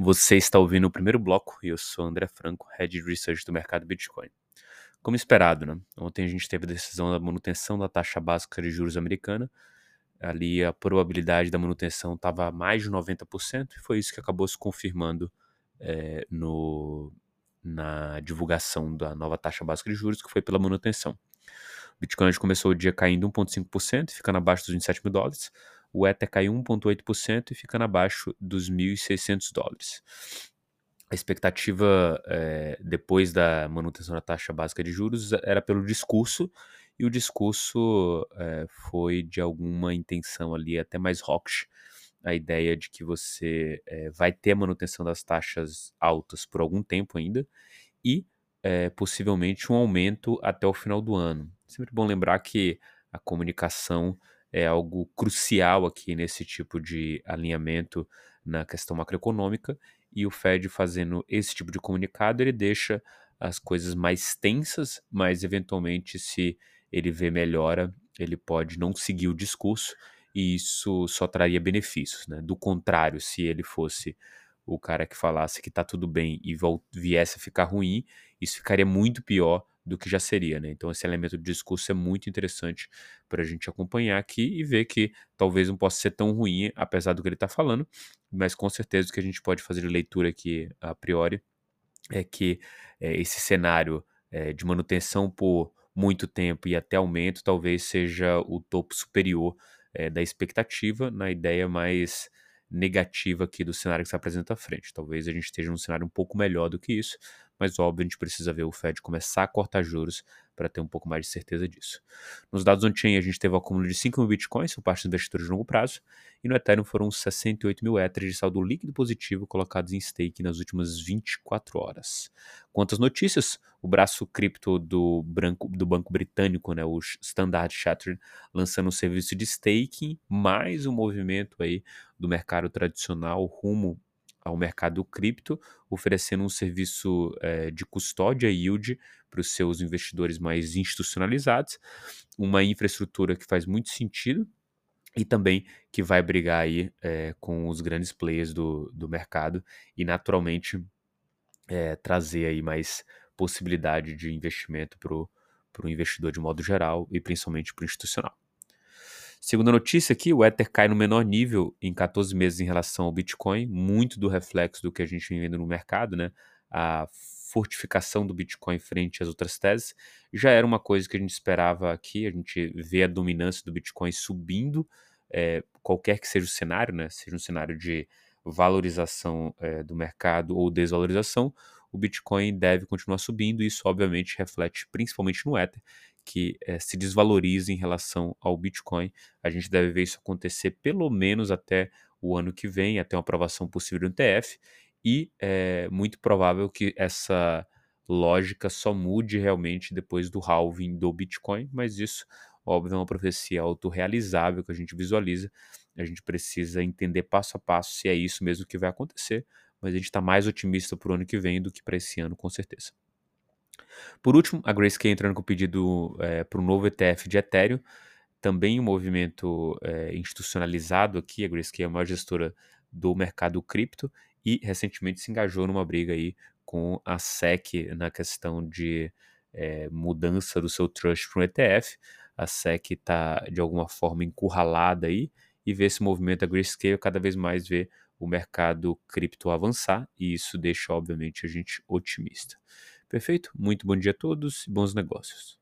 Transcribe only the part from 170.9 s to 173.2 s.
que a gente esperava aqui, a gente vê a